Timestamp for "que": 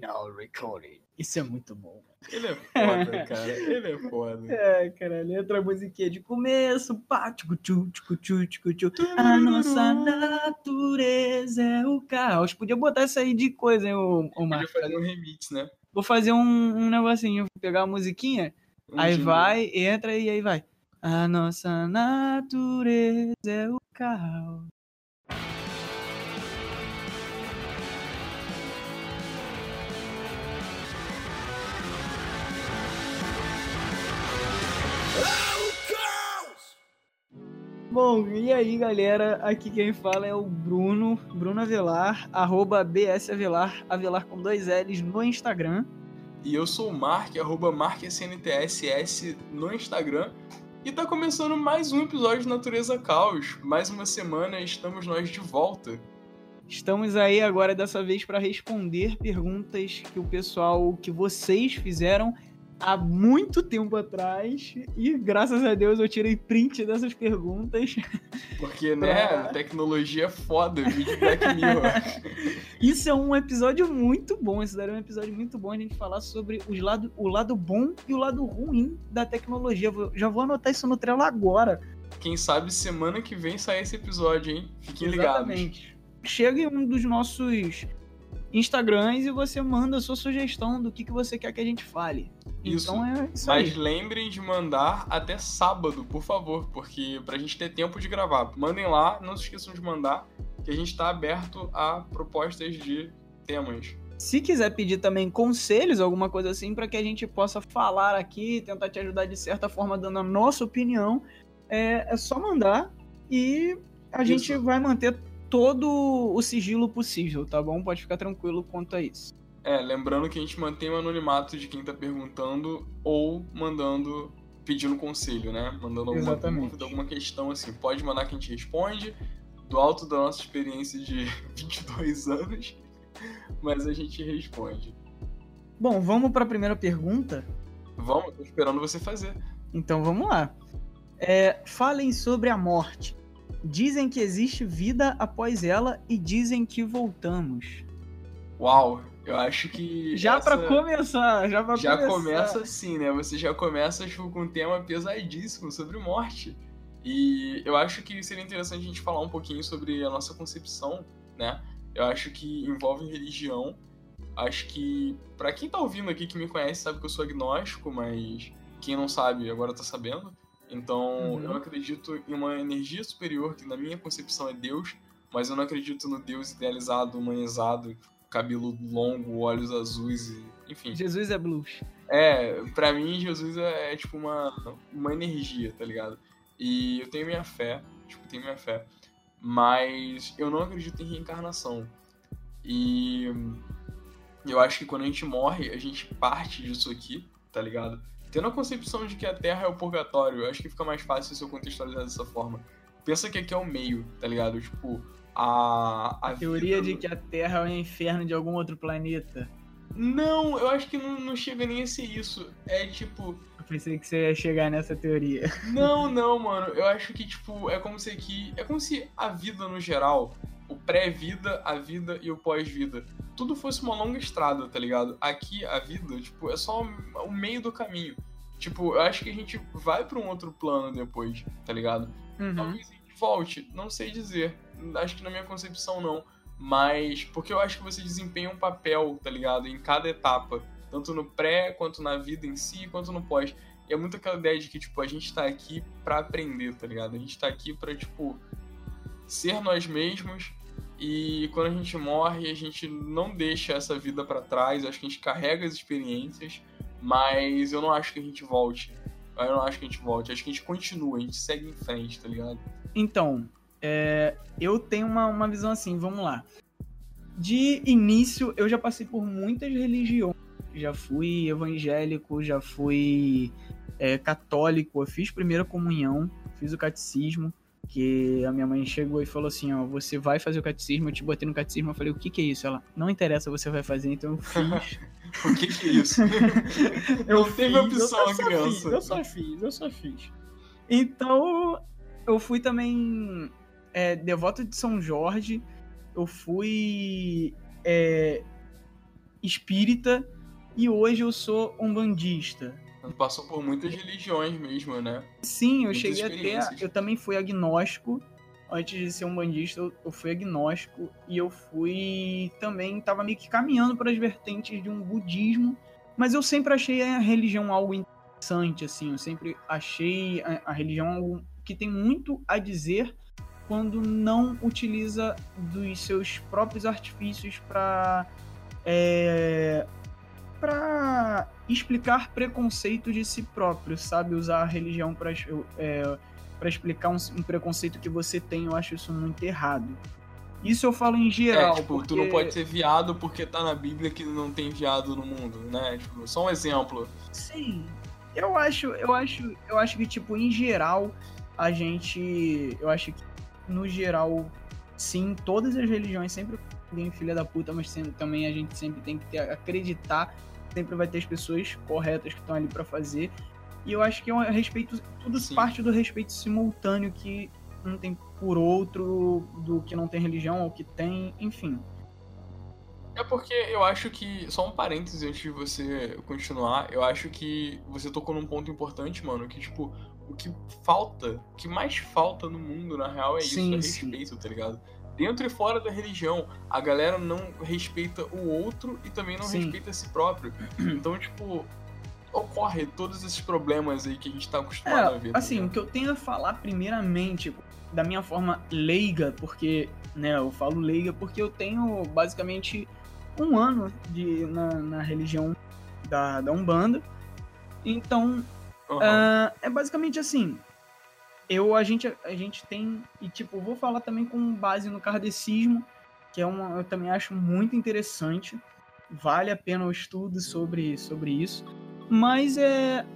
60.12-60.18, 61.00-61.10, 83.20-83.34, 90.90-91.04, 91.04-91.12, 91.52-91.60, 100.64-100.70, 106.88-106.96, 120.28-120.38, 128.26-128.36, 144.08-144.20, 146.64-146.84, 149.68-150.16, 158.02-158.22, 162.30-162.64, 164.66-165.16, 166.26-166.36, 166.98-167.04, 173.54-173.66, 194.78-194.84, 199.16-199.24, 200.60-200.68, 203.30-203.38, 206.98-207.06, 210.86-210.98, 213.98-214.06, 217.14-217.26, 229.24-229.30, 235.16-235.22, 237.78-237.84, 244.68-244.78, 254.98-255.06, 258.12-258.18, 259.78-259.84, 260.42-260.50, 277.86-278.44, 282.16-282.28, 282.28-282.40, 285.54-285.66, 285.66-285.88, 313.38-313.48, 321.64-321.76, 337.98-338.08, 344.10-344.24, 349.96-350.06, 353.12-353.22, 359.18-359.26, 362.34-362.40, 364.22-364.30, 367.12-367.50, 369.82-369.96, 370.70-370.84, 374.10-374.50, 377.30-377.80, 379.48-379.58, 380.34-380.52, 381.56-381.68, 394.16-394.28, 395.70-395.78, 416.32-416.40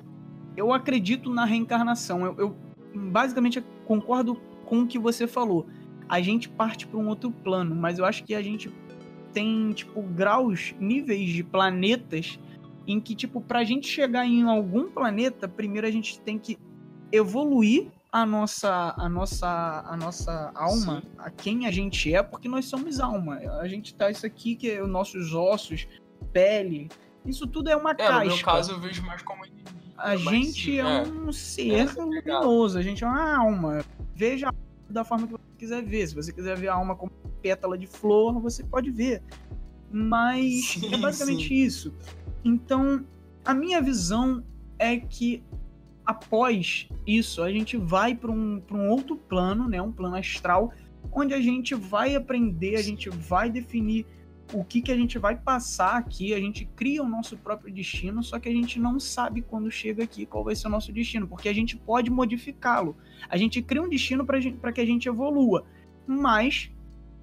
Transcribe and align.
eu 0.57 0.73
acredito 0.73 1.29
na 1.29 1.45
reencarnação. 1.45 2.25
Eu, 2.25 2.37
eu 2.39 2.57
basicamente 2.95 3.65
concordo 3.85 4.37
com 4.65 4.83
o 4.83 4.87
que 4.87 4.99
você 4.99 5.27
falou. 5.27 5.67
A 6.09 6.21
gente 6.21 6.49
parte 6.49 6.87
para 6.87 6.99
um 6.99 7.09
outro 7.09 7.31
plano, 7.31 7.75
mas 7.75 7.99
eu 7.99 8.05
acho 8.05 8.25
que 8.25 8.35
a 8.35 8.43
gente 8.43 8.73
tem 9.33 9.73
tipo 9.73 10.03
graus, 10.03 10.75
níveis 10.79 11.31
de 11.31 11.43
planetas 11.43 12.39
em 12.87 13.01
que 13.01 13.15
tipo 13.15 13.41
para 13.41 13.61
a 13.61 13.65
gente 13.65 13.87
chegar 13.87 14.27
em 14.27 14.43
algum 14.43 14.91
planeta, 14.91 15.47
primeiro 15.47 15.87
a 15.87 15.91
gente 15.91 16.21
tem 16.21 16.39
que 16.39 16.59
evoluir 17.13 17.89
a 18.13 18.27
nossa 18.27 18.95
a 18.97 19.09
nossa 19.09 19.85
a 19.87 19.97
nossa 19.97 20.51
alma, 20.55 21.01
Sim. 21.01 21.13
a 21.19 21.31
quem 21.31 21.67
a 21.67 21.71
gente 21.71 22.13
é, 22.13 22.23
porque 22.23 22.49
nós 22.49 22.67
somos 22.67 23.01
alma. 23.01 23.37
A 23.61 23.69
gente 23.69 23.95
tá 23.95 24.11
isso 24.11 24.27
aqui 24.27 24.57
que 24.57 24.71
é 24.71 24.83
os 24.83 24.89
nossos 24.89 25.33
ossos, 25.33 25.87
pele, 26.33 26.89
isso 27.25 27.47
tudo 27.47 27.71
é 27.71 27.77
uma 27.77 27.93
é, 27.93 27.95
caixa. 27.95 28.25
No 28.25 28.35
meu 28.35 28.45
caso, 28.45 28.73
eu 28.73 28.81
vejo 28.81 29.03
mais 29.05 29.23
como 29.23 29.45
A 29.97 30.17
gente 30.17 30.79
é, 30.79 30.83
é 30.83 31.03
um 31.03 31.33
ser 31.33 31.73
é 31.73 31.85
luminoso, 31.85 32.79
a 32.79 32.83
gente 32.83 33.05
é 33.05 33.07
uma 33.07 33.37
alma. 33.37 33.85
Veja 34.15 34.53
da 34.89 35.05
forma 35.05 35.27
que 35.27 35.33
você 35.33 35.57
quiser 35.59 35.83
ver. 35.83 36.07
Se 36.09 36.15
você 36.15 36.33
quiser 36.33 36.57
ver 36.57 36.69
a 36.69 36.75
alma 36.75 36.97
como 36.97 37.13
pétala 37.43 37.79
de 37.79 37.87
flor, 37.87 38.41
você 38.41 38.65
pode 38.65 38.91
ver. 38.91 39.23
Mas 39.91 40.71
sim, 40.71 40.95
é 40.95 40.99
basicamente 40.99 41.49
sim. 41.49 41.55
isso. 41.55 41.95
Então, 42.45 43.05
a 43.45 43.55
minha 43.55 43.81
visão 43.81 44.45
é 44.79 44.97
que 44.97 45.45
após 46.05 46.89
isso, 47.07 47.43
a 47.43 47.51
gente 47.51 47.77
vai 47.77 48.15
para 48.15 48.31
um, 48.31 48.63
um 48.71 48.89
outro 48.89 49.17
plano, 49.17 49.69
né, 49.69 49.81
um 49.81 49.93
plano 49.93 50.17
astral, 50.17 50.73
onde 51.13 51.35
a 51.35 51.41
gente 51.41 51.75
vai 51.75 52.15
aprender, 52.15 52.77
a 52.77 52.83
gente 52.83 53.09
vai 53.09 53.51
definir 53.51 54.07
o 54.53 54.65
que, 54.65 54.83
que 54.83 54.91
a 54.91 54.97
gente 54.97 55.19
vai 55.19 55.37
passar 55.37 55.97
aqui, 55.97 56.35
a 56.35 56.41
gente 56.41 56.65
cria 56.77 57.03
o 57.03 57.09
nosso 57.09 57.37
próprio 57.37 57.73
destino, 57.73 58.23
só 58.23 58.39
que 58.39 58.49
a 58.49 58.53
gente 58.53 58.79
não 58.79 58.99
sabe 58.99 59.43
quando 59.43 59.71
chega 59.71 60.03
aqui 60.03 60.27
qual 60.27 60.43
vai 60.43 60.57
ser 60.57 60.67
o 60.67 60.71
nosso 60.71 60.93
destino, 60.93 61.27
porque 61.27 61.49
a 61.49 61.55
gente 61.55 61.77
pode 61.77 62.11
modificá-lo. 62.11 62.97
A 63.29 63.37
gente 63.37 63.63
cria 63.63 63.83
um 63.83 63.89
destino 63.89 64.25
para 64.25 64.73
que 64.73 64.81
a 64.81 64.85
gente 64.85 65.09
evolua, 65.09 65.65
mas 66.07 66.71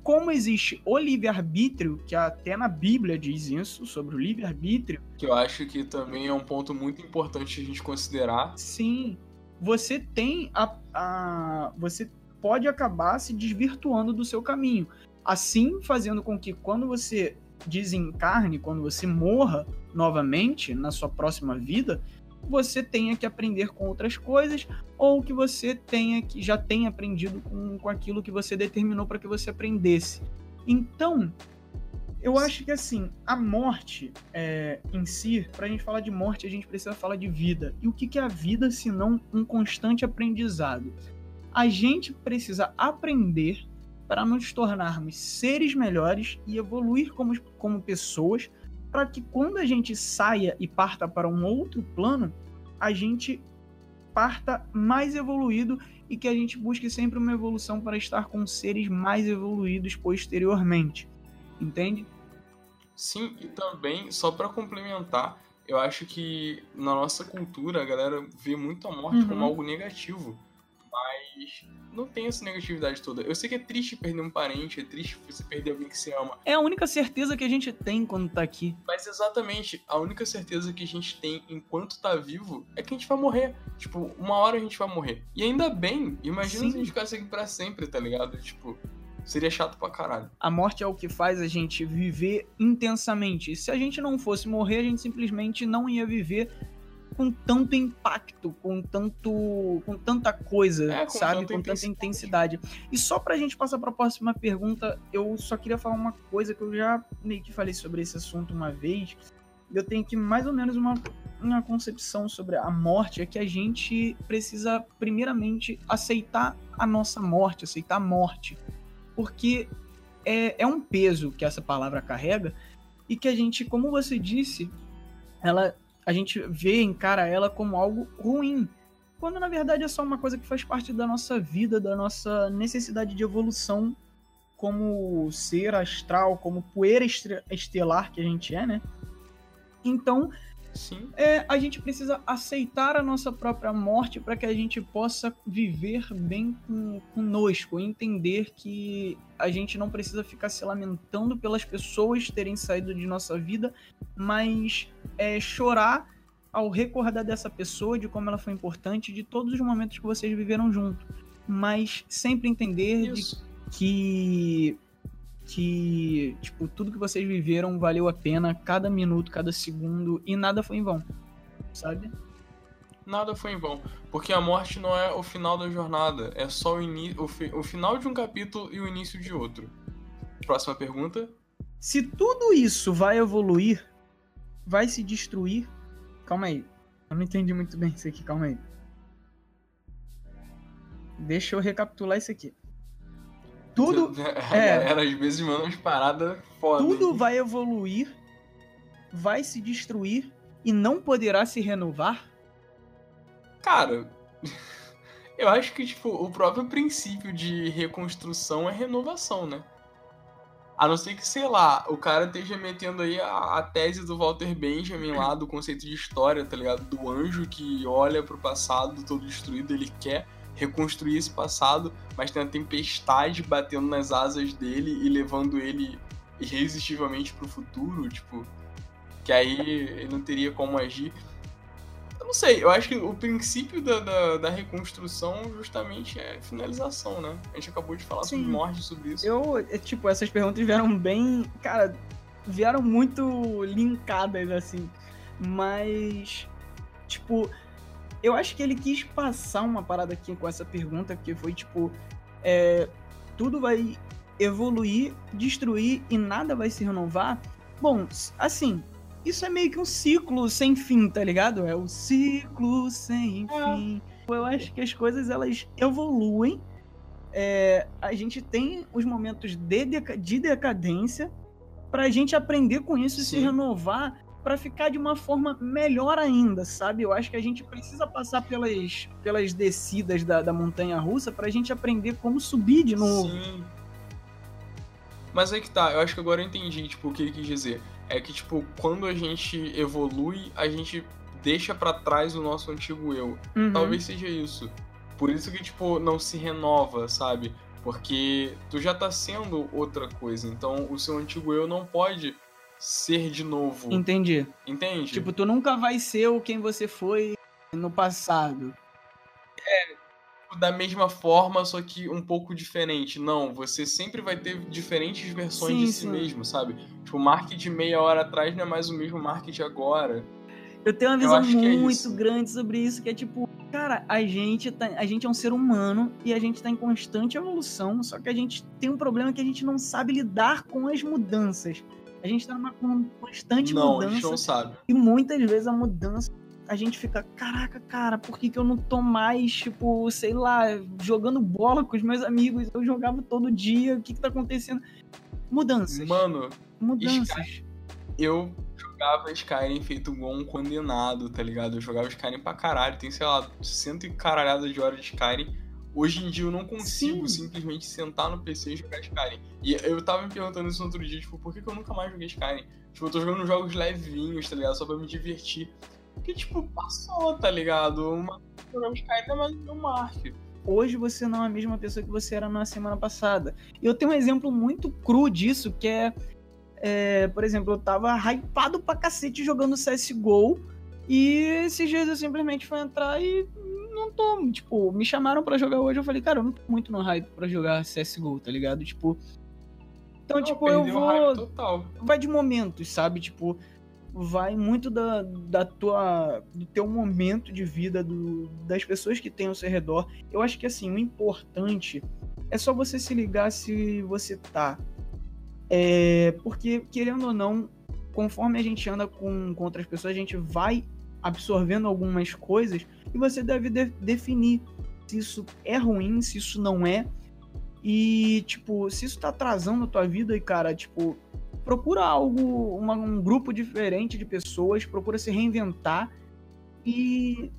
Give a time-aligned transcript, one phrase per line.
[0.08, 5.02] como existe o livre-arbítrio, que até na Bíblia diz isso, sobre o livre-arbítrio.
[5.18, 8.58] Que eu acho que também é um ponto muito importante a gente considerar.
[8.58, 9.18] Sim.
[9.60, 11.74] Você tem a, a.
[11.78, 12.10] Você
[12.40, 14.88] pode acabar se desvirtuando do seu caminho.
[15.26, 22.02] Assim, fazendo com que quando você desencarne, quando você morra novamente na sua próxima vida,
[22.48, 27.42] você tenha que aprender com outras coisas ou que você tenha que já tenha aprendido
[27.42, 30.22] com, com aquilo que você determinou para que você aprendesse.
[30.66, 31.32] Então,
[32.22, 36.48] eu acho que assim, a morte é, em si, para a gente falar de morte,
[36.48, 37.76] a gente precisa falar de vida.
[37.82, 40.94] E o que, que é a vida se não um constante aprendizado?
[41.54, 43.66] A gente precisa aprender
[44.08, 48.50] para nos tornarmos seres melhores e evoluir como, como pessoas,
[48.98, 52.34] para que quando a gente saia e parta para um outro plano,
[52.80, 53.40] a gente
[54.12, 55.78] parta mais evoluído
[56.10, 61.08] e que a gente busque sempre uma evolução para estar com seres mais evoluídos posteriormente.
[61.62, 62.08] Entende?
[62.96, 68.56] Sim, e também, só para complementar, eu acho que na nossa cultura a galera vê
[68.56, 69.28] muito a morte uhum.
[69.28, 70.36] como algo negativo.
[70.92, 73.22] Mas não tem essa negatividade toda.
[73.22, 76.14] Eu sei que é triste perder um parente, é triste você perder alguém que se
[76.14, 76.38] ama.
[76.46, 78.76] É a única certeza que a gente tem quando tá aqui.
[78.86, 82.98] Mas exatamente, a única certeza que a gente tem enquanto tá vivo é que a
[82.98, 83.56] gente vai morrer.
[83.78, 85.24] Tipo, uma hora a gente vai morrer.
[85.36, 86.72] E ainda bem, imagina Sim.
[86.72, 88.38] se a gente ficasse aqui pra sempre, tá ligado?
[88.42, 88.78] Tipo,
[89.26, 90.32] seria chato pra caralho.
[90.40, 93.52] A morte é o que faz a gente viver intensamente.
[93.52, 96.52] E se a gente não fosse morrer, a gente simplesmente não ia viver
[97.18, 102.60] com tanto impacto, com tanto com tanta coisa, É, com sabe, com tanta intensidade.
[102.92, 106.62] E só pra gente passar pra próxima pergunta, eu só queria falar uma coisa que
[106.62, 109.18] eu já meio que falei sobre esse assunto uma vez.
[109.74, 110.94] Eu tenho que mais ou menos uma
[111.42, 117.64] uma concepção sobre a morte é que a gente precisa primeiramente aceitar a nossa morte,
[117.64, 118.58] aceitar a morte,
[119.16, 119.68] porque
[120.26, 122.54] é, é um peso que essa palavra carrega
[123.08, 124.70] e que a gente, como você disse,
[125.42, 125.76] ela
[126.08, 128.66] a gente vê, encara ela como algo ruim,
[129.20, 132.50] quando na verdade é só uma coisa que faz parte da nossa vida, da nossa
[132.50, 133.94] necessidade de evolução
[134.56, 137.06] como ser astral, como poeira
[137.52, 138.82] estelar que a gente é, né?
[139.84, 140.32] Então,
[140.78, 141.10] Sim.
[141.18, 146.14] é, a gente precisa aceitar a nossa própria morte para que a gente possa viver
[146.14, 152.56] bem com, conosco, entender que a gente não precisa ficar se lamentando pelas pessoas terem
[152.56, 153.74] saído de nossa vida,
[154.16, 156.08] mas é, chorar
[156.52, 160.36] ao recordar dessa pessoa, de como ela foi importante, de todos os momentos que vocês
[160.36, 161.06] viveram junto.
[161.48, 163.14] Mas sempre entender
[163.72, 164.78] que
[165.48, 170.62] que tipo tudo que vocês viveram valeu a pena cada minuto cada segundo e nada
[170.62, 171.04] foi em vão
[171.74, 172.12] sabe
[173.06, 173.82] Nada foi em vão.
[174.12, 176.30] Porque a morte não é o final da jornada.
[176.36, 179.32] É só o, ini o, fi- o final de um capítulo e o início de
[179.34, 179.70] outro.
[180.46, 181.30] Próxima pergunta.
[181.80, 183.88] se tudo isso vai evoluir
[184.66, 185.70] vai se destruir
[186.26, 186.66] calma aí
[187.10, 188.58] eu não entendi muito bem isso aqui calma aí
[191.20, 192.54] deixa eu recapitular isso aqui
[193.78, 194.80] tudo é.
[194.80, 196.84] galera às vezes manda umas paradas foda.
[196.84, 197.18] tudo hein?
[197.18, 198.14] vai evoluir
[199.14, 200.30] vai se destruir
[200.66, 202.28] e não poderá se renovar
[203.68, 204.10] Cara,
[205.38, 209.62] eu acho que, tipo, o próprio princípio de reconstrução é renovação, né?
[210.78, 214.18] A não ser que, sei lá, o cara esteja metendo aí a, a tese do
[214.18, 216.84] Walter Benjamin lá, do conceito de história, tá ligado?
[216.84, 220.26] Do anjo que olha pro passado todo destruído, ele quer
[220.58, 225.98] reconstruir esse passado, mas tem a tempestade batendo nas asas dele e levando ele
[226.40, 228.46] irresistivelmente pro futuro, tipo,
[229.24, 231.14] que aí ele não teria como agir.
[232.20, 237.22] Eu não sei, eu acho que o princípio da, da, da reconstrução justamente é finalização,
[237.22, 237.38] né?
[237.54, 238.38] A gente acabou de falar Sim.
[238.38, 239.26] sobre morte, sobre isso.
[239.26, 241.46] Eu, é, tipo, essas perguntas vieram bem.
[241.62, 241.96] Cara,
[242.46, 244.90] vieram muito linkadas, assim.
[245.40, 246.48] Mas,
[247.08, 247.50] tipo,
[248.28, 251.92] eu acho que ele quis passar uma parada aqui com essa pergunta, que foi, tipo,
[252.44, 252.88] é,
[253.36, 253.98] tudo vai
[254.40, 257.40] evoluir, destruir e nada vai se renovar.
[257.82, 258.08] Bom,
[258.38, 258.84] assim,
[259.26, 261.66] isso é meio que um ciclo sem fim, tá ligado?
[261.66, 263.76] É o ciclo sem É.
[263.76, 264.02] fim.
[264.28, 266.62] Eu acho que as coisas, elas evoluem
[267.34, 271.32] é, a gente tem os momentos de, deca- de decadência
[271.92, 273.42] pra gente aprender com isso e se Sim.
[273.46, 274.18] renovar
[274.48, 277.04] pra ficar de uma forma melhor ainda, sabe?
[277.04, 281.50] Eu acho que a gente precisa passar pelas, pelas descidas da, da montanha russa pra
[281.50, 283.30] gente aprender como subir de novo.
[283.30, 283.62] Sim.
[285.34, 287.46] Mas aí que tá, eu acho que agora eu entendi, tipo, o que ele quis
[287.46, 287.82] dizer.
[288.08, 291.04] É que, tipo, quando a gente evolui, a gente
[291.44, 293.38] deixa pra trás o nosso antigo eu.
[293.54, 293.74] Uhum.
[293.74, 294.72] Talvez seja isso.
[295.18, 297.54] Por isso que, tipo, não se renova, sabe?
[297.84, 300.48] Porque tu já tá sendo outra coisa.
[300.48, 302.34] Então, o seu antigo eu não pode
[302.80, 303.92] ser de novo.
[303.94, 304.46] Entendi.
[304.66, 305.12] Entende?
[305.14, 307.36] Tipo, tu nunca vai ser o quem você foi
[307.74, 308.74] no passado.
[310.60, 313.20] da mesma forma, só que um pouco diferente.
[313.20, 316.10] Não, você sempre vai ter diferentes versões Sim, de si sim.
[316.10, 316.76] mesmo, sabe?
[317.04, 320.24] Tipo, o Mark de meia hora atrás não é mais o mesmo Mark de agora.
[320.86, 322.16] Eu tenho uma visão é muito isso.
[322.16, 325.52] grande sobre isso, que é tipo, cara, a gente, tá, a gente é um ser
[325.52, 329.34] humano e a gente tá em constante evolução, só que a gente tem um problema
[329.34, 331.84] que a gente não sabe lidar com as mudanças.
[332.28, 334.78] A gente tá numa con- constante não, a gente mudança não sabe.
[334.88, 336.32] e muitas vezes a mudança
[336.68, 340.66] a gente fica, caraca, cara, por que, que eu não tô mais, tipo, sei lá,
[341.02, 342.70] jogando bola com os meus amigos?
[342.74, 344.82] Eu jogava todo dia, o que que tá acontecendo?
[345.50, 346.06] Mudanças.
[346.06, 347.64] Mano, mudanças.
[348.18, 351.78] eu jogava Skyrim feito igual um condenado, tá ligado?
[351.78, 352.98] Eu jogava Skyrim pra caralho.
[352.98, 355.56] Tem, sei lá, cento e caralhada de horas de Skyrim.
[355.98, 357.46] Hoje em dia eu não consigo Sim.
[357.46, 359.42] simplesmente sentar no PC e jogar Skyrim.
[359.64, 361.92] E eu tava me perguntando isso no outro dia, tipo, por que, que eu nunca
[361.92, 362.64] mais joguei Skyrim?
[362.94, 364.78] Tipo, eu tô jogando jogos levinhos, tá ligado?
[364.78, 365.74] Só pra me divertir.
[366.14, 368.14] Porque, tipo, passou, tá ligado?
[368.14, 368.40] Uma
[368.72, 370.24] jogar Skyrim é mais o meu Mark.
[370.64, 373.56] hoje você não é a mesma pessoa que você era na semana passada.
[373.82, 376.14] E eu tenho um exemplo muito cru disso, que é,
[376.76, 380.60] é, por exemplo, eu tava hypado pra cacete jogando CSGO,
[381.08, 383.48] e esses dias eu simplesmente fui entrar e
[383.92, 386.92] não tô, tipo, me chamaram pra jogar hoje, eu falei, cara, eu não tô muito
[386.92, 388.84] no hype pra jogar CSGO, tá ligado?
[388.84, 389.18] Tipo,
[390.28, 391.50] então, Não, tipo, eu vou,
[392.02, 393.22] vai de momentos, sabe?
[393.22, 393.58] Tipo,
[394.14, 399.48] vai muito da, da tua, do teu momento de vida, do, das pessoas que tem
[399.48, 400.06] ao seu redor.
[400.30, 402.04] Eu acho que assim, o importante
[402.52, 404.78] é só você se ligar se você tá.
[405.70, 407.70] É, porque, querendo ou não,
[408.14, 410.84] conforme a gente anda com, com outras pessoas, a gente vai
[411.28, 414.62] absorvendo algumas coisas e você deve de, definir
[415.08, 417.06] se isso é ruim, se isso não é.
[417.84, 421.18] E, tipo, se isso tá atrasando a tua vida, e, cara, tipo,
[421.64, 426.12] procura algo, uma, um grupo diferente de pessoas, procura se reinventar
[426.86, 427.52] e.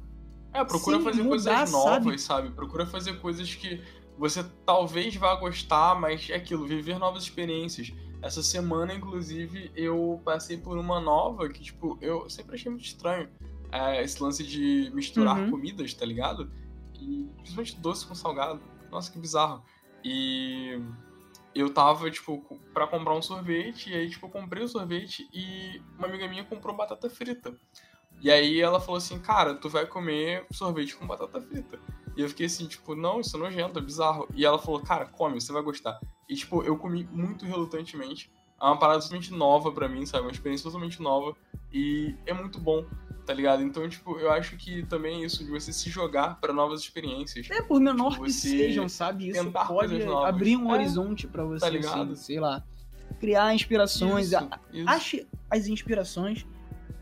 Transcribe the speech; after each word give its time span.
É, 0.52 0.64
procura 0.64 1.00
fazer 1.00 1.22
mudar, 1.22 1.28
coisas 1.28 1.72
novas, 1.72 1.82
sabe? 1.82 2.18
sabe? 2.18 2.50
Procura 2.50 2.86
fazer 2.86 3.20
coisas 3.20 3.54
que 3.54 3.80
você 4.18 4.44
talvez 4.66 5.14
vá 5.14 5.34
gostar, 5.36 5.98
mas 5.98 6.28
é 6.28 6.34
aquilo, 6.34 6.66
viver 6.66 6.98
novas 6.98 7.22
experiências. 7.22 7.92
Essa 8.20 8.42
semana, 8.42 8.92
inclusive, 8.92 9.70
eu 9.76 10.20
passei 10.24 10.56
por 10.56 10.76
uma 10.76 11.00
nova 11.00 11.48
que, 11.48 11.62
tipo, 11.62 11.96
eu 12.00 12.28
sempre 12.28 12.56
achei 12.56 12.70
muito 12.70 12.84
estranho. 12.84 13.28
É, 13.70 14.02
esse 14.02 14.22
lance 14.22 14.42
de 14.42 14.90
misturar 14.94 15.38
uhum. 15.38 15.50
comidas, 15.50 15.92
tá 15.94 16.04
ligado? 16.06 16.50
E 16.94 17.28
principalmente 17.36 17.76
doce 17.80 18.06
com 18.06 18.14
salgado. 18.14 18.60
Nossa, 18.90 19.10
que 19.10 19.18
bizarro. 19.18 19.62
E 20.04 20.80
eu 21.54 21.72
tava, 21.72 22.10
tipo, 22.10 22.42
pra 22.72 22.86
comprar 22.86 23.14
um 23.14 23.22
sorvete, 23.22 23.90
e 23.90 23.94
aí, 23.94 24.08
tipo, 24.08 24.26
eu 24.26 24.30
comprei 24.30 24.62
o 24.62 24.68
sorvete 24.68 25.28
e 25.32 25.82
uma 25.98 26.06
amiga 26.06 26.28
minha 26.28 26.44
comprou 26.44 26.74
batata 26.74 27.10
frita. 27.10 27.54
E 28.20 28.30
aí 28.30 28.60
ela 28.60 28.80
falou 28.80 28.96
assim, 28.96 29.18
cara, 29.18 29.54
tu 29.54 29.68
vai 29.68 29.86
comer 29.86 30.44
sorvete 30.50 30.96
com 30.96 31.06
batata 31.06 31.40
frita. 31.40 31.78
E 32.16 32.20
eu 32.20 32.28
fiquei 32.28 32.46
assim, 32.46 32.66
tipo, 32.66 32.96
não, 32.96 33.20
isso 33.20 33.36
é 33.36 33.40
nojento, 33.40 33.78
é 33.78 33.82
bizarro. 33.82 34.28
E 34.34 34.44
ela 34.44 34.58
falou, 34.58 34.80
cara, 34.80 35.06
come, 35.06 35.40
você 35.40 35.52
vai 35.52 35.62
gostar. 35.62 36.00
E, 36.28 36.34
tipo, 36.34 36.62
eu 36.64 36.76
comi 36.76 37.08
muito 37.12 37.44
relutantemente. 37.44 38.30
É 38.60 38.64
uma 38.64 38.76
parada 38.76 39.00
totalmente 39.00 39.32
nova 39.32 39.70
para 39.70 39.88
mim, 39.88 40.04
sabe? 40.04 40.24
Uma 40.24 40.32
experiência 40.32 40.64
totalmente 40.64 41.00
nova. 41.00 41.36
E 41.72 42.16
é 42.26 42.32
muito 42.32 42.58
bom, 42.58 42.84
tá 43.28 43.34
ligado? 43.34 43.62
Então, 43.62 43.86
tipo, 43.86 44.18
eu 44.18 44.32
acho 44.32 44.56
que 44.56 44.82
também 44.86 45.22
é 45.22 45.26
isso 45.26 45.44
de 45.44 45.50
você 45.50 45.70
se 45.70 45.90
jogar 45.90 46.40
para 46.40 46.50
novas 46.50 46.80
experiências. 46.80 47.46
É, 47.50 47.60
por 47.60 47.78
menor 47.78 48.12
tipo, 48.12 48.24
que 48.24 48.32
sejam, 48.32 48.88
sabe? 48.88 49.28
Isso 49.28 49.52
pode 49.52 50.02
abrir 50.24 50.56
um 50.56 50.70
é, 50.70 50.72
horizonte 50.72 51.26
para 51.26 51.44
você, 51.44 51.60
tá 51.60 51.68
ligado? 51.68 52.12
Assim, 52.14 52.22
sei 52.22 52.40
lá. 52.40 52.64
Criar 53.20 53.54
inspirações. 53.54 54.32
Isso, 54.32 54.48
isso. 54.72 54.88
Ache 54.88 55.26
as 55.50 55.66
inspirações 55.66 56.46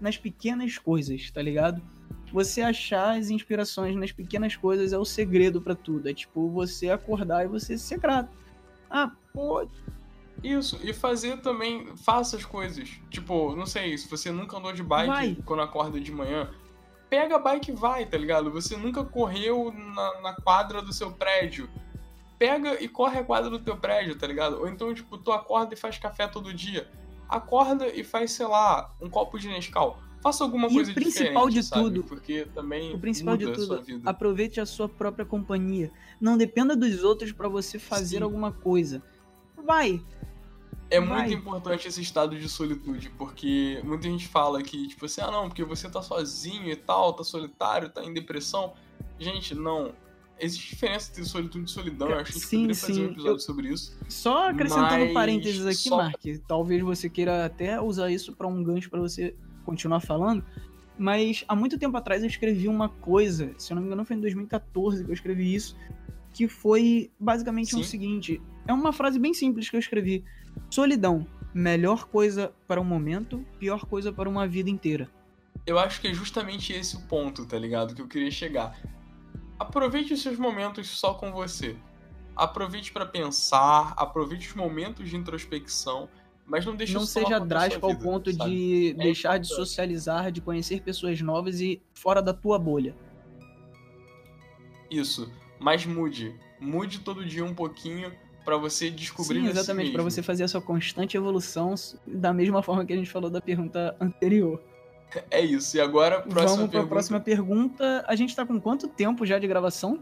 nas 0.00 0.18
pequenas 0.18 0.76
coisas, 0.76 1.30
tá 1.30 1.40
ligado? 1.40 1.80
Você 2.32 2.60
achar 2.60 3.16
as 3.16 3.30
inspirações 3.30 3.94
nas 3.94 4.10
pequenas 4.10 4.56
coisas 4.56 4.92
é 4.92 4.98
o 4.98 5.04
segredo 5.04 5.62
para 5.62 5.76
tudo. 5.76 6.08
É 6.08 6.12
tipo 6.12 6.50
você 6.50 6.90
acordar 6.90 7.44
e 7.44 7.48
você 7.48 7.78
ser 7.78 8.00
grato. 8.00 8.36
Ah, 8.90 9.12
pô. 9.32 9.64
Isso, 10.42 10.78
e 10.82 10.92
fazer 10.92 11.38
também, 11.38 11.96
faça 11.96 12.36
as 12.36 12.44
coisas. 12.44 12.88
Tipo, 13.10 13.56
não 13.56 13.66
sei, 13.66 13.96
se 13.96 14.08
você 14.08 14.30
nunca 14.30 14.56
andou 14.56 14.72
de 14.72 14.82
bike 14.82 15.08
vai. 15.08 15.38
quando 15.44 15.62
acorda 15.62 16.00
de 16.00 16.12
manhã, 16.12 16.50
pega 17.08 17.36
a 17.36 17.38
bike 17.38 17.70
e 17.70 17.74
vai, 17.74 18.06
tá 18.06 18.18
ligado? 18.18 18.50
Você 18.50 18.76
nunca 18.76 19.04
correu 19.04 19.72
na, 19.72 20.20
na 20.20 20.32
quadra 20.34 20.82
do 20.82 20.92
seu 20.92 21.10
prédio. 21.10 21.68
Pega 22.38 22.82
e 22.82 22.88
corre 22.88 23.18
a 23.18 23.24
quadra 23.24 23.48
do 23.48 23.58
teu 23.58 23.76
prédio, 23.76 24.16
tá 24.16 24.26
ligado? 24.26 24.58
Ou 24.60 24.68
então, 24.68 24.92
tipo, 24.92 25.16
tu 25.16 25.32
acorda 25.32 25.72
e 25.72 25.76
faz 25.76 25.96
café 25.96 26.28
todo 26.28 26.52
dia 26.52 26.86
acorda 27.28 27.88
e 27.88 28.04
faz, 28.04 28.32
sei 28.32 28.46
lá, 28.46 28.94
um 29.00 29.08
copo 29.08 29.38
de 29.38 29.48
Nescau. 29.48 30.00
Faça 30.20 30.42
alguma 30.42 30.68
e 30.68 30.74
coisa 30.74 30.90
o 30.90 30.94
principal 30.94 31.48
de 31.48 31.62
sabe? 31.62 31.82
tudo, 31.82 32.02
porque 32.02 32.48
também 32.54 32.92
o 32.94 32.98
principal 32.98 33.36
de 33.36 33.52
tudo, 33.52 33.82
aproveite 34.04 34.60
a 34.60 34.66
sua 34.66 34.88
própria 34.88 35.24
companhia. 35.24 35.90
Não 36.20 36.36
dependa 36.36 36.74
dos 36.74 37.04
outros 37.04 37.32
para 37.32 37.48
você 37.48 37.78
fazer 37.78 38.18
Sim. 38.18 38.24
alguma 38.24 38.50
coisa. 38.50 39.02
Vai. 39.66 40.00
É 40.88 41.00
Vai. 41.00 41.26
muito 41.26 41.34
importante 41.34 41.88
esse 41.88 42.00
estado 42.00 42.38
de 42.38 42.48
solitude, 42.48 43.10
porque 43.18 43.80
muita 43.84 44.08
gente 44.08 44.28
fala 44.28 44.62
que, 44.62 44.86
tipo 44.86 45.04
assim, 45.04 45.20
ah 45.20 45.30
não, 45.30 45.48
porque 45.48 45.64
você 45.64 45.90
tá 45.90 46.00
sozinho 46.00 46.70
e 46.70 46.76
tal, 46.76 47.12
tá 47.12 47.24
solitário, 47.24 47.88
tá 47.88 48.04
em 48.04 48.14
depressão. 48.14 48.72
Gente, 49.18 49.54
não 49.54 49.92
existe 50.38 50.68
diferença 50.70 51.10
entre 51.10 51.24
solitude 51.24 51.68
e 51.68 51.72
solidão. 51.72 52.08
Eu 52.08 52.18
acho 52.18 52.32
que 52.32 52.38
a 52.38 52.40
gente 52.40 52.48
sim, 52.48 52.56
poderia 52.56 52.74
sim. 52.74 52.86
fazer 52.86 53.00
um 53.00 53.10
episódio 53.10 53.34
eu... 53.34 53.40
sobre 53.40 53.68
isso. 53.68 53.98
Só 54.08 54.50
acrescentando 54.50 55.04
mas... 55.06 55.12
parênteses 55.12 55.66
aqui, 55.66 55.88
Só... 55.88 55.96
Mark, 55.96 56.22
talvez 56.46 56.82
você 56.82 57.10
queira 57.10 57.44
até 57.44 57.80
usar 57.80 58.10
isso 58.10 58.32
para 58.34 58.46
um 58.46 58.62
gancho 58.62 58.88
para 58.88 59.00
você 59.00 59.34
continuar 59.64 60.00
falando. 60.00 60.44
Mas 60.98 61.44
há 61.48 61.56
muito 61.56 61.78
tempo 61.78 61.96
atrás 61.96 62.22
eu 62.22 62.28
escrevi 62.28 62.68
uma 62.68 62.88
coisa, 62.88 63.52
se 63.58 63.72
eu 63.72 63.74
não 63.74 63.82
me 63.82 63.88
engano 63.88 64.04
foi 64.04 64.16
em 64.16 64.20
2014 64.20 65.04
que 65.04 65.10
eu 65.10 65.14
escrevi 65.14 65.54
isso, 65.54 65.76
que 66.36 66.48
foi 66.48 67.10
basicamente 67.18 67.70
sim. 67.70 67.80
o 67.80 67.84
seguinte: 67.84 68.40
é 68.66 68.72
uma 68.72 68.92
frase 68.92 69.18
bem 69.18 69.32
simples 69.32 69.70
que 69.70 69.76
eu 69.76 69.80
escrevi. 69.80 70.24
Solidão, 70.70 71.26
melhor 71.54 72.06
coisa 72.06 72.52
para 72.66 72.80
um 72.80 72.84
momento, 72.84 73.44
pior 73.58 73.86
coisa 73.86 74.12
para 74.12 74.28
uma 74.28 74.46
vida 74.46 74.70
inteira. 74.70 75.10
Eu 75.66 75.78
acho 75.78 76.00
que 76.00 76.08
é 76.08 76.14
justamente 76.14 76.72
esse 76.72 76.96
o 76.96 77.00
ponto, 77.02 77.44
tá 77.46 77.58
ligado? 77.58 77.94
Que 77.94 78.02
eu 78.02 78.06
queria 78.06 78.30
chegar 78.30 78.78
aproveite 79.58 80.12
os 80.12 80.22
seus 80.22 80.38
momentos 80.38 80.88
só 80.88 81.14
com 81.14 81.32
você. 81.32 81.76
Aproveite 82.34 82.92
para 82.92 83.06
pensar, 83.06 83.94
aproveite 83.96 84.48
os 84.48 84.54
momentos 84.54 85.08
de 85.08 85.16
introspecção, 85.16 86.08
mas 86.44 86.64
não 86.66 86.76
deixe 86.76 86.92
Não 86.92 87.06
seja 87.06 87.40
drástico 87.40 87.86
ao 87.86 87.96
ponto 87.96 88.32
sabe? 88.32 88.50
de 88.50 88.90
é 88.90 89.04
deixar 89.04 89.30
importante. 89.30 89.48
de 89.48 89.54
socializar, 89.54 90.30
de 90.30 90.40
conhecer 90.40 90.82
pessoas 90.82 91.20
novas 91.20 91.60
e 91.60 91.80
fora 91.94 92.22
da 92.22 92.34
tua 92.34 92.58
bolha. 92.58 92.94
Isso, 94.90 95.32
mas 95.66 95.84
mude. 95.84 96.32
Mude 96.60 97.00
todo 97.00 97.26
dia 97.26 97.44
um 97.44 97.52
pouquinho 97.52 98.12
para 98.44 98.56
você 98.56 98.88
descobrir 98.88 99.40
Sim, 99.40 99.48
exatamente, 99.48 99.88
si 99.88 99.92
para 99.92 100.04
você 100.04 100.22
fazer 100.22 100.44
a 100.44 100.48
sua 100.48 100.62
constante 100.62 101.16
evolução 101.16 101.74
da 102.06 102.32
mesma 102.32 102.62
forma 102.62 102.84
que 102.84 102.92
a 102.92 102.96
gente 102.96 103.10
falou 103.10 103.28
da 103.28 103.40
pergunta 103.40 103.96
anterior. 104.00 104.62
É 105.28 105.40
isso. 105.40 105.76
E 105.76 105.80
agora, 105.80 106.20
próxima 106.20 106.58
Vamos 106.58 106.70
para 106.70 106.82
a 106.82 106.86
próxima 106.86 107.18
pergunta. 107.18 108.04
A 108.06 108.14
gente 108.14 108.36
tá 108.36 108.46
com 108.46 108.60
quanto 108.60 108.86
tempo 108.86 109.26
já 109.26 109.40
de 109.40 109.48
gravação? 109.48 110.00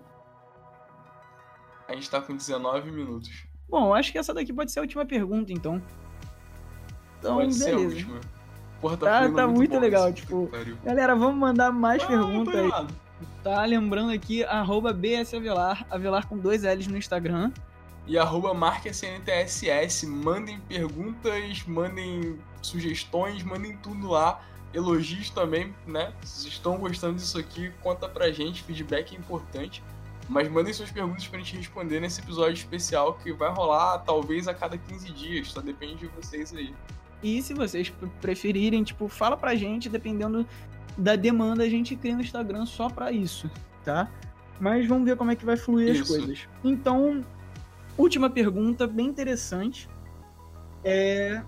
A 1.88 1.94
gente 1.94 2.10
tá 2.10 2.20
com 2.20 2.36
19 2.36 2.90
minutos. 2.90 3.46
Bom, 3.66 3.94
acho 3.94 4.12
que 4.12 4.18
essa 4.18 4.34
daqui 4.34 4.52
pode 4.52 4.70
ser 4.70 4.80
a 4.80 4.82
última 4.82 5.06
pergunta, 5.06 5.50
então. 5.50 5.80
Então, 7.20 7.36
pode 7.36 7.58
beleza. 7.58 7.64
Ser 7.64 7.74
a 7.74 7.78
última. 7.78 8.20
Porra, 8.82 8.96
tá, 8.98 9.06
tá, 9.06 9.20
tá 9.20 9.46
muito, 9.46 9.56
muito 9.56 9.78
legal, 9.78 10.12
tipo. 10.12 10.50
Galera, 10.84 11.16
vamos 11.16 11.36
mandar 11.36 11.72
mais 11.72 12.02
ah, 12.02 12.06
perguntas 12.06 12.54
aí. 12.54 13.03
Tá 13.44 13.62
lembrando 13.66 14.10
aqui, 14.10 14.42
arroba 14.42 14.90
BSAvelar, 14.90 15.86
Avelar 15.90 16.26
com 16.26 16.38
dois 16.38 16.62
L's 16.62 16.86
no 16.86 16.96
Instagram. 16.96 17.52
E 18.06 18.16
arroba 18.16 18.54
marquesntss. 18.54 20.02
Mandem 20.04 20.58
perguntas, 20.60 21.62
mandem 21.66 22.38
sugestões, 22.62 23.42
mandem 23.42 23.76
tudo 23.76 24.08
lá 24.08 24.40
elogios 24.72 25.28
também, 25.28 25.74
né? 25.86 26.14
Se 26.22 26.48
estão 26.48 26.78
gostando 26.78 27.16
disso 27.16 27.38
aqui, 27.38 27.70
conta 27.82 28.08
pra 28.08 28.32
gente, 28.32 28.62
feedback 28.62 29.14
é 29.14 29.18
importante. 29.18 29.82
Mas 30.26 30.50
mandem 30.50 30.72
suas 30.72 30.90
perguntas 30.90 31.26
pra 31.26 31.38
gente 31.38 31.54
responder 31.58 32.00
nesse 32.00 32.22
episódio 32.22 32.54
especial 32.54 33.12
que 33.12 33.30
vai 33.30 33.52
rolar 33.52 33.98
talvez 33.98 34.48
a 34.48 34.54
cada 34.54 34.78
15 34.78 35.12
dias, 35.12 35.48
só 35.48 35.60
depende 35.60 35.96
de 35.96 36.06
vocês 36.06 36.54
aí. 36.54 36.74
E 37.22 37.42
se 37.42 37.52
vocês 37.52 37.92
preferirem, 38.22 38.82
tipo, 38.82 39.06
fala 39.06 39.36
pra 39.36 39.54
gente, 39.54 39.88
dependendo 39.88 40.46
da 40.96 41.16
demanda, 41.16 41.64
a 41.64 41.68
gente 41.68 41.96
cria 41.96 42.14
no 42.14 42.20
Instagram 42.20 42.66
só 42.66 42.88
pra 42.88 43.10
isso, 43.10 43.50
tá? 43.84 44.10
Mas 44.60 44.86
vamos 44.86 45.04
ver 45.04 45.16
como 45.16 45.30
é 45.30 45.36
que 45.36 45.44
vai 45.44 45.56
fluir 45.56 45.94
isso. 45.94 46.02
as 46.02 46.08
coisas. 46.08 46.48
Então, 46.62 47.24
última 47.98 48.30
pergunta, 48.30 48.86
bem 48.86 49.06
interessante. 49.06 49.88
É. 50.84 51.42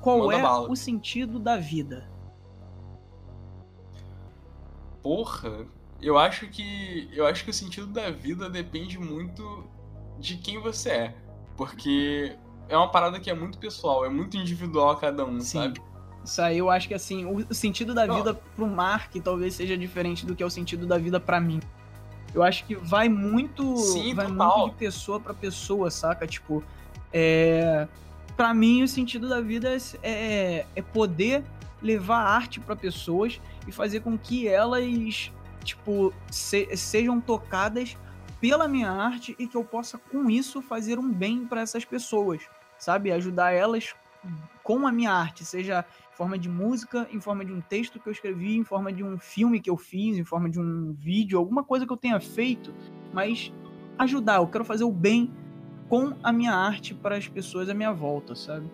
Qual 0.00 0.18
Manda 0.18 0.34
é 0.34 0.42
bala. 0.42 0.70
o 0.70 0.76
sentido 0.76 1.38
da 1.38 1.56
vida? 1.56 2.10
porra, 5.02 5.66
eu 6.00 6.18
acho 6.18 6.46
que 6.48 7.08
eu 7.12 7.26
acho 7.26 7.44
que 7.44 7.50
o 7.50 7.54
sentido 7.54 7.86
da 7.86 8.10
vida 8.10 8.48
depende 8.48 8.98
muito 8.98 9.64
de 10.18 10.36
quem 10.36 10.60
você 10.60 10.90
é, 10.90 11.14
porque 11.56 12.36
é 12.68 12.76
uma 12.76 12.90
parada 12.90 13.18
que 13.18 13.30
é 13.30 13.34
muito 13.34 13.58
pessoal, 13.58 14.04
é 14.04 14.08
muito 14.08 14.36
individual 14.36 14.90
a 14.90 14.96
cada 14.96 15.24
um, 15.24 15.40
Sim. 15.40 15.58
sabe? 15.58 15.82
Isso 16.24 16.40
aí 16.42 16.58
eu 16.58 16.68
acho 16.70 16.86
que 16.86 16.94
assim, 16.94 17.24
o 17.24 17.54
sentido 17.54 17.94
da 17.94 18.06
Não. 18.06 18.16
vida 18.16 18.34
pro 18.54 18.66
Mark 18.66 19.12
talvez 19.22 19.54
seja 19.54 19.76
diferente 19.76 20.26
do 20.26 20.34
que 20.34 20.42
é 20.42 20.46
o 20.46 20.50
sentido 20.50 20.86
da 20.86 20.98
vida 20.98 21.18
para 21.18 21.40
mim. 21.40 21.60
Eu 22.34 22.42
acho 22.42 22.64
que 22.64 22.74
vai 22.74 23.08
muito, 23.08 23.76
Sim, 23.76 24.14
vai 24.14 24.26
total. 24.26 24.58
muito 24.58 24.72
de 24.72 24.78
pessoa 24.78 25.18
para 25.18 25.34
pessoa, 25.34 25.90
saca? 25.90 26.26
Tipo, 26.26 26.62
é, 27.12 27.88
para 28.36 28.54
mim 28.54 28.82
o 28.82 28.88
sentido 28.88 29.28
da 29.28 29.40
vida 29.40 29.68
é, 29.74 29.78
é, 30.02 30.66
é 30.76 30.82
poder 30.82 31.42
levar 31.82 32.18
arte 32.18 32.60
para 32.60 32.76
pessoas 32.76 33.40
e 33.66 33.72
fazer 33.72 34.00
com 34.00 34.16
que 34.16 34.46
elas, 34.46 35.32
tipo, 35.64 36.12
se, 36.30 36.76
sejam 36.76 37.20
tocadas 37.20 37.96
pela 38.40 38.68
minha 38.68 38.90
arte 38.90 39.34
e 39.38 39.46
que 39.46 39.56
eu 39.56 39.64
possa, 39.64 39.98
com 39.98 40.30
isso, 40.30 40.62
fazer 40.62 40.98
um 40.98 41.10
bem 41.10 41.46
para 41.46 41.60
essas 41.60 41.84
pessoas, 41.84 42.42
sabe? 42.78 43.10
Ajudar 43.12 43.52
elas 43.52 43.94
com 44.62 44.86
a 44.86 44.92
minha 44.92 45.12
arte, 45.12 45.44
seja 45.44 45.84
forma 46.20 46.38
de 46.38 46.50
música, 46.50 47.08
em 47.10 47.18
forma 47.18 47.42
de 47.46 47.50
um 47.50 47.62
texto 47.62 47.98
que 47.98 48.06
eu 48.06 48.12
escrevi, 48.12 48.54
em 48.54 48.62
forma 48.62 48.92
de 48.92 49.02
um 49.02 49.18
filme 49.18 49.58
que 49.58 49.70
eu 49.70 49.76
fiz, 49.78 50.18
em 50.18 50.24
forma 50.24 50.50
de 50.50 50.60
um 50.60 50.92
vídeo, 50.92 51.38
alguma 51.38 51.64
coisa 51.64 51.86
que 51.86 51.92
eu 51.94 51.96
tenha 51.96 52.20
feito, 52.20 52.74
mas 53.10 53.50
ajudar, 53.98 54.36
eu 54.36 54.46
quero 54.46 54.62
fazer 54.62 54.84
o 54.84 54.92
bem 54.92 55.32
com 55.88 56.12
a 56.22 56.30
minha 56.30 56.52
arte 56.52 56.92
para 56.92 57.16
as 57.16 57.26
pessoas 57.26 57.70
à 57.70 57.74
minha 57.74 57.90
volta, 57.90 58.34
sabe? 58.34 58.70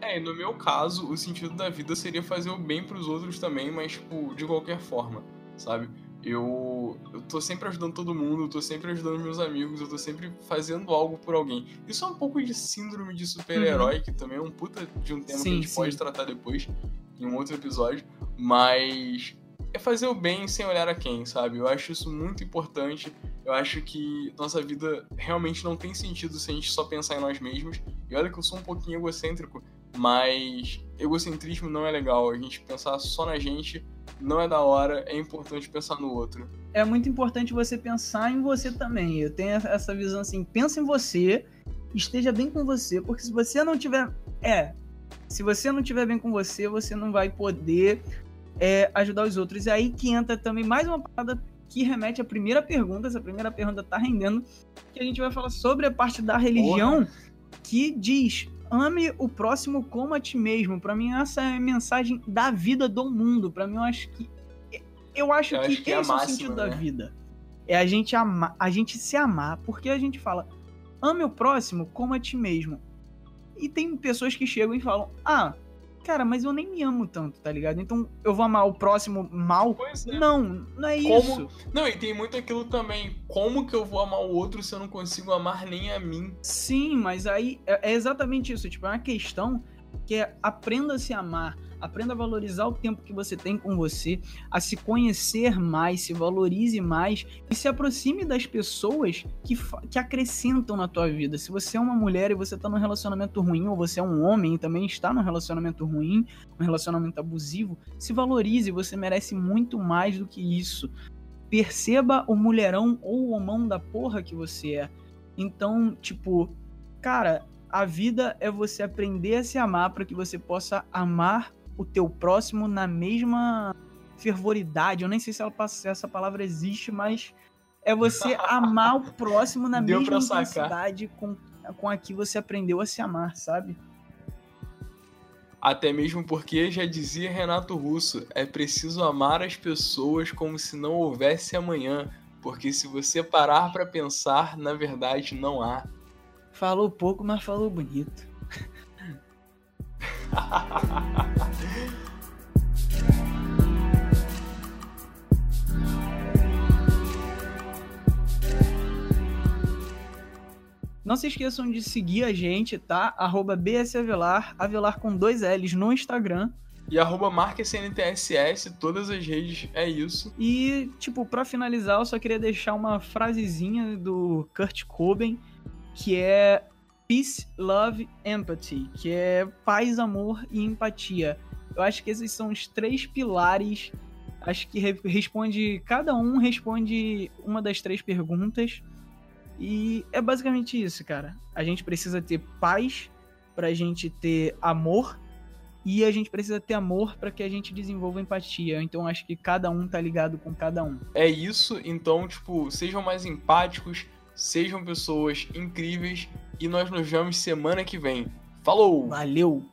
É, 0.00 0.18
no 0.18 0.34
meu 0.34 0.54
caso, 0.54 1.06
o 1.12 1.18
sentido 1.18 1.54
da 1.54 1.68
vida 1.68 1.94
seria 1.94 2.22
fazer 2.22 2.48
o 2.48 2.56
bem 2.56 2.82
para 2.82 2.96
os 2.96 3.08
outros 3.08 3.38
também, 3.38 3.70
mas 3.70 3.92
tipo, 3.92 4.34
de 4.34 4.46
qualquer 4.46 4.80
forma, 4.80 5.22
sabe? 5.58 5.86
Eu, 6.26 6.98
eu 7.12 7.22
tô 7.22 7.40
sempre 7.40 7.68
ajudando 7.68 7.94
todo 7.94 8.12
mundo, 8.12 8.42
eu 8.42 8.48
tô 8.48 8.60
sempre 8.60 8.90
ajudando 8.90 9.20
meus 9.20 9.38
amigos, 9.38 9.80
eu 9.80 9.88
tô 9.88 9.96
sempre 9.96 10.32
fazendo 10.48 10.92
algo 10.92 11.16
por 11.16 11.36
alguém. 11.36 11.64
Isso 11.86 12.04
é 12.04 12.08
um 12.08 12.14
pouco 12.14 12.42
de 12.42 12.52
síndrome 12.52 13.14
de 13.14 13.24
super-herói, 13.24 13.98
uhum. 13.98 14.02
que 14.02 14.10
também 14.10 14.36
é 14.36 14.40
um 14.40 14.50
puta 14.50 14.88
de 15.04 15.14
um 15.14 15.22
tema 15.22 15.38
sim, 15.38 15.44
que 15.44 15.50
a 15.50 15.54
gente 15.54 15.68
sim. 15.68 15.76
pode 15.76 15.96
tratar 15.96 16.24
depois, 16.24 16.68
em 17.20 17.26
um 17.26 17.36
outro 17.36 17.54
episódio. 17.54 18.04
Mas 18.36 19.36
é 19.72 19.78
fazer 19.78 20.08
o 20.08 20.14
bem 20.14 20.48
sem 20.48 20.66
olhar 20.66 20.88
a 20.88 20.96
quem, 20.96 21.24
sabe? 21.24 21.58
Eu 21.58 21.68
acho 21.68 21.92
isso 21.92 22.12
muito 22.12 22.42
importante. 22.42 23.12
Eu 23.44 23.52
acho 23.52 23.80
que 23.82 24.34
nossa 24.36 24.60
vida 24.60 25.06
realmente 25.16 25.62
não 25.62 25.76
tem 25.76 25.94
sentido 25.94 26.40
se 26.40 26.50
a 26.50 26.54
gente 26.54 26.72
só 26.72 26.82
pensar 26.82 27.16
em 27.16 27.20
nós 27.20 27.38
mesmos. 27.38 27.80
E 28.10 28.16
olha 28.16 28.28
que 28.28 28.36
eu 28.36 28.42
sou 28.42 28.58
um 28.58 28.62
pouquinho 28.62 28.98
egocêntrico, 28.98 29.62
mas 29.96 30.84
egocentrismo 30.98 31.70
não 31.70 31.86
é 31.86 31.92
legal. 31.92 32.28
A 32.30 32.36
gente 32.36 32.62
pensar 32.62 32.98
só 32.98 33.24
na 33.24 33.38
gente 33.38 33.86
não 34.20 34.40
é 34.40 34.48
da 34.48 34.60
hora, 34.60 35.04
é 35.06 35.18
importante 35.18 35.68
pensar 35.68 36.00
no 36.00 36.12
outro. 36.12 36.48
É 36.72 36.84
muito 36.84 37.08
importante 37.08 37.52
você 37.52 37.76
pensar 37.76 38.30
em 38.30 38.42
você 38.42 38.70
também. 38.70 39.20
Eu 39.20 39.30
tenho 39.30 39.50
essa 39.50 39.94
visão 39.94 40.20
assim, 40.20 40.44
pensa 40.44 40.80
em 40.80 40.84
você, 40.84 41.44
esteja 41.94 42.32
bem 42.32 42.50
com 42.50 42.64
você, 42.64 43.00
porque 43.00 43.22
se 43.22 43.32
você 43.32 43.62
não 43.62 43.78
tiver, 43.78 44.10
é, 44.42 44.72
se 45.28 45.42
você 45.42 45.70
não 45.72 45.82
tiver 45.82 46.06
bem 46.06 46.18
com 46.18 46.30
você, 46.30 46.68
você 46.68 46.94
não 46.94 47.12
vai 47.12 47.28
poder 47.28 48.02
é, 48.58 48.90
ajudar 48.94 49.24
os 49.24 49.36
outros. 49.36 49.66
E 49.66 49.70
aí 49.70 49.90
que 49.90 50.10
entra 50.10 50.36
também 50.36 50.64
mais 50.64 50.86
uma 50.86 50.98
parada 50.98 51.40
que 51.68 51.82
remete 51.82 52.20
à 52.20 52.24
primeira 52.24 52.62
pergunta. 52.62 53.08
Essa 53.08 53.20
primeira 53.20 53.50
pergunta 53.50 53.82
tá 53.82 53.98
rendendo, 53.98 54.44
que 54.92 55.00
a 55.00 55.04
gente 55.04 55.20
vai 55.20 55.30
falar 55.30 55.50
sobre 55.50 55.86
a 55.86 55.90
parte 55.90 56.22
da 56.22 56.36
religião 56.36 57.04
Porra. 57.04 57.10
que 57.62 57.90
diz 57.90 58.48
ame 58.70 59.12
o 59.18 59.28
próximo 59.28 59.84
como 59.84 60.14
a 60.14 60.20
ti 60.20 60.36
mesmo. 60.36 60.80
Para 60.80 60.94
mim 60.94 61.12
essa 61.12 61.42
é 61.42 61.56
a 61.56 61.60
mensagem 61.60 62.22
da 62.26 62.50
vida 62.50 62.88
do 62.88 63.10
mundo. 63.10 63.50
Para 63.50 63.66
mim 63.66 63.76
eu 63.76 63.82
acho 63.82 64.08
que 64.10 64.30
eu 65.14 65.32
acho 65.32 65.54
eu 65.54 65.60
que 65.60 65.66
acho 65.66 65.82
que 65.82 65.90
esse 65.90 66.10
é, 66.10 66.14
máxima, 66.14 66.20
é 66.20 66.24
o 66.24 66.28
sentido 66.28 66.50
né? 66.50 66.56
da 66.56 66.68
vida. 66.68 67.14
É 67.66 67.76
a 67.76 67.86
gente 67.86 68.14
amar, 68.14 68.54
a 68.58 68.70
gente 68.70 68.98
se 68.98 69.16
amar, 69.16 69.56
porque 69.58 69.88
a 69.88 69.98
gente 69.98 70.18
fala 70.18 70.46
ame 71.00 71.24
o 71.24 71.30
próximo 71.30 71.86
como 71.86 72.14
a 72.14 72.20
ti 72.20 72.36
mesmo. 72.36 72.80
E 73.56 73.68
tem 73.68 73.96
pessoas 73.96 74.36
que 74.36 74.46
chegam 74.46 74.74
e 74.74 74.80
falam: 74.80 75.10
"Ah, 75.24 75.54
cara, 76.06 76.24
mas 76.24 76.44
eu 76.44 76.52
nem 76.52 76.70
me 76.70 76.82
amo 76.84 77.04
tanto, 77.04 77.40
tá 77.40 77.50
ligado? 77.50 77.80
Então 77.80 78.08
eu 78.22 78.32
vou 78.32 78.44
amar 78.44 78.64
o 78.68 78.72
próximo 78.72 79.28
mal? 79.32 79.76
É. 80.06 80.12
Não, 80.16 80.40
não 80.40 80.88
é 80.88 81.02
como... 81.02 81.18
isso. 81.18 81.48
Não, 81.74 81.88
e 81.88 81.96
tem 81.96 82.14
muito 82.14 82.36
aquilo 82.36 82.64
também. 82.64 83.16
Como 83.26 83.66
que 83.66 83.74
eu 83.74 83.84
vou 83.84 84.00
amar 84.00 84.20
o 84.20 84.32
outro 84.32 84.62
se 84.62 84.72
eu 84.72 84.78
não 84.78 84.86
consigo 84.86 85.32
amar 85.32 85.66
nem 85.66 85.92
a 85.92 85.98
mim? 85.98 86.32
Sim, 86.40 86.96
mas 86.96 87.26
aí 87.26 87.60
é, 87.66 87.90
é 87.90 87.92
exatamente 87.92 88.52
isso. 88.52 88.70
Tipo, 88.70 88.86
é 88.86 88.90
uma 88.90 88.98
questão 89.00 89.64
que 90.06 90.16
é 90.16 90.36
aprenda 90.42 90.94
a 90.94 90.98
se 90.98 91.12
amar 91.12 91.56
Aprenda 91.80 92.14
a 92.14 92.16
valorizar 92.16 92.66
o 92.66 92.72
tempo 92.72 93.02
que 93.02 93.12
você 93.12 93.36
tem 93.36 93.58
com 93.58 93.76
você, 93.76 94.18
a 94.50 94.60
se 94.60 94.76
conhecer 94.76 95.60
mais, 95.60 96.00
se 96.00 96.12
valorize 96.12 96.80
mais 96.80 97.26
e 97.50 97.54
se 97.54 97.68
aproxime 97.68 98.24
das 98.24 98.46
pessoas 98.46 99.24
que, 99.44 99.56
que 99.90 99.98
acrescentam 99.98 100.76
na 100.76 100.88
tua 100.88 101.08
vida. 101.08 101.36
Se 101.36 101.50
você 101.50 101.76
é 101.76 101.80
uma 101.80 101.94
mulher 101.94 102.30
e 102.30 102.34
você 102.34 102.54
está 102.54 102.68
num 102.68 102.78
relacionamento 102.78 103.40
ruim, 103.40 103.68
ou 103.68 103.76
você 103.76 104.00
é 104.00 104.02
um 104.02 104.22
homem 104.24 104.54
e 104.54 104.58
também 104.58 104.86
está 104.86 105.12
num 105.12 105.22
relacionamento 105.22 105.84
ruim, 105.84 106.26
um 106.58 106.64
relacionamento 106.64 107.20
abusivo, 107.20 107.78
se 107.98 108.12
valorize, 108.12 108.70
você 108.70 108.96
merece 108.96 109.34
muito 109.34 109.78
mais 109.78 110.18
do 110.18 110.26
que 110.26 110.40
isso. 110.58 110.90
Perceba 111.50 112.24
o 112.26 112.34
mulherão 112.34 112.98
ou 113.02 113.28
o 113.28 113.30
homão 113.32 113.68
da 113.68 113.78
porra 113.78 114.22
que 114.22 114.34
você 114.34 114.74
é. 114.76 114.90
Então, 115.36 115.94
tipo, 116.00 116.50
cara, 117.02 117.44
a 117.70 117.84
vida 117.84 118.36
é 118.40 118.50
você 118.50 118.82
aprender 118.82 119.36
a 119.36 119.44
se 119.44 119.58
amar 119.58 119.90
para 119.90 120.04
que 120.04 120.14
você 120.14 120.38
possa 120.38 120.84
amar 120.92 121.52
o 121.76 121.84
teu 121.84 122.08
próximo 122.08 122.66
na 122.66 122.86
mesma 122.86 123.74
fervoridade. 124.16 125.02
Eu 125.02 125.08
nem 125.08 125.20
sei 125.20 125.32
se, 125.32 125.42
ela, 125.42 125.68
se 125.68 125.88
essa 125.88 126.08
palavra 126.08 126.42
existe, 126.42 126.90
mas 126.90 127.34
é 127.82 127.94
você 127.94 128.34
amar 128.48 128.96
o 128.96 129.12
próximo 129.12 129.68
na 129.68 129.80
Deu 129.80 130.00
mesma 130.00 130.18
intensidade 130.18 131.08
com, 131.16 131.36
com 131.76 131.88
a 131.88 131.96
que 131.96 132.14
você 132.14 132.38
aprendeu 132.38 132.80
a 132.80 132.86
se 132.86 133.02
amar, 133.02 133.36
sabe? 133.36 133.76
Até 135.60 135.92
mesmo 135.92 136.24
porque 136.24 136.70
já 136.70 136.86
dizia 136.86 137.30
Renato 137.30 137.76
Russo, 137.76 138.26
é 138.34 138.46
preciso 138.46 139.02
amar 139.02 139.42
as 139.42 139.56
pessoas 139.56 140.30
como 140.30 140.58
se 140.58 140.76
não 140.76 140.92
houvesse 140.92 141.56
amanhã, 141.56 142.08
porque 142.40 142.72
se 142.72 142.86
você 142.86 143.22
parar 143.22 143.72
para 143.72 143.84
pensar, 143.84 144.56
na 144.56 144.72
verdade 144.74 145.34
não 145.34 145.60
há. 145.60 145.84
Falou 146.56 146.90
pouco, 146.90 147.22
mas 147.22 147.42
falou 147.44 147.68
bonito. 147.68 148.26
Não 161.04 161.14
se 161.14 161.26
esqueçam 161.26 161.70
de 161.70 161.82
seguir 161.82 162.24
a 162.24 162.32
gente, 162.32 162.78
tá? 162.78 163.14
Arroba 163.18 163.54
BSAvelar, 163.54 164.56
Avelar 164.58 164.98
com 164.98 165.14
dois 165.14 165.42
L's 165.42 165.74
no 165.74 165.92
Instagram. 165.92 166.50
E 166.90 166.98
arroba 166.98 167.30
marquesntss, 167.30 168.74
todas 168.80 169.10
as 169.10 169.26
redes, 169.26 169.68
é 169.74 169.86
isso. 169.88 170.34
E, 170.38 170.90
tipo, 170.98 171.26
pra 171.26 171.44
finalizar, 171.44 172.00
eu 172.00 172.06
só 172.06 172.18
queria 172.18 172.38
deixar 172.38 172.72
uma 172.74 172.98
frasezinha 172.98 173.96
do 173.96 174.48
Kurt 174.56 174.84
Cobain, 174.84 175.38
que 175.96 176.16
é 176.20 176.62
Peace, 177.08 177.46
Love, 177.56 178.08
Empathy, 178.24 178.88
que 178.94 179.10
é 179.10 179.46
paz, 179.64 179.98
amor 179.98 180.46
e 180.50 180.62
empatia. 180.62 181.38
Eu 181.74 181.82
acho 181.82 182.04
que 182.04 182.10
esses 182.10 182.30
são 182.30 182.48
os 182.48 182.66
três 182.66 183.06
pilares. 183.06 183.90
Acho 184.40 184.68
que 184.68 184.78
responde. 185.04 185.82
Cada 185.84 186.14
um 186.14 186.38
responde 186.38 187.30
uma 187.44 187.62
das 187.62 187.80
três 187.80 188.02
perguntas. 188.02 188.82
E 189.58 190.04
é 190.12 190.20
basicamente 190.20 190.80
isso, 190.80 191.04
cara. 191.04 191.34
A 191.54 191.64
gente 191.64 191.82
precisa 191.82 192.20
ter 192.20 192.38
paz 192.60 193.10
pra 193.54 193.72
gente 193.72 194.10
ter 194.10 194.56
amor. 194.60 195.18
E 195.84 196.04
a 196.04 196.10
gente 196.10 196.28
precisa 196.28 196.60
ter 196.60 196.74
amor 196.74 197.16
para 197.16 197.30
que 197.30 197.42
a 197.42 197.48
gente 197.48 197.72
desenvolva 197.72 198.20
empatia. 198.20 198.82
Então 198.82 199.06
acho 199.06 199.24
que 199.26 199.36
cada 199.36 199.70
um 199.70 199.86
tá 199.86 200.00
ligado 200.00 200.36
com 200.36 200.52
cada 200.52 200.82
um. 200.82 200.98
É 201.14 201.28
isso, 201.28 201.80
então, 201.84 202.26
tipo, 202.26 202.70
sejam 202.72 203.00
mais 203.00 203.24
empáticos, 203.24 204.04
sejam 204.36 204.84
pessoas 204.84 205.48
incríveis 205.54 206.28
e 206.60 206.68
nós 206.68 206.90
nos 206.90 207.08
vemos 207.08 207.38
semana 207.38 207.82
que 207.82 207.98
vem. 207.98 208.26
Falou! 208.62 209.08
Valeu! 209.08 209.64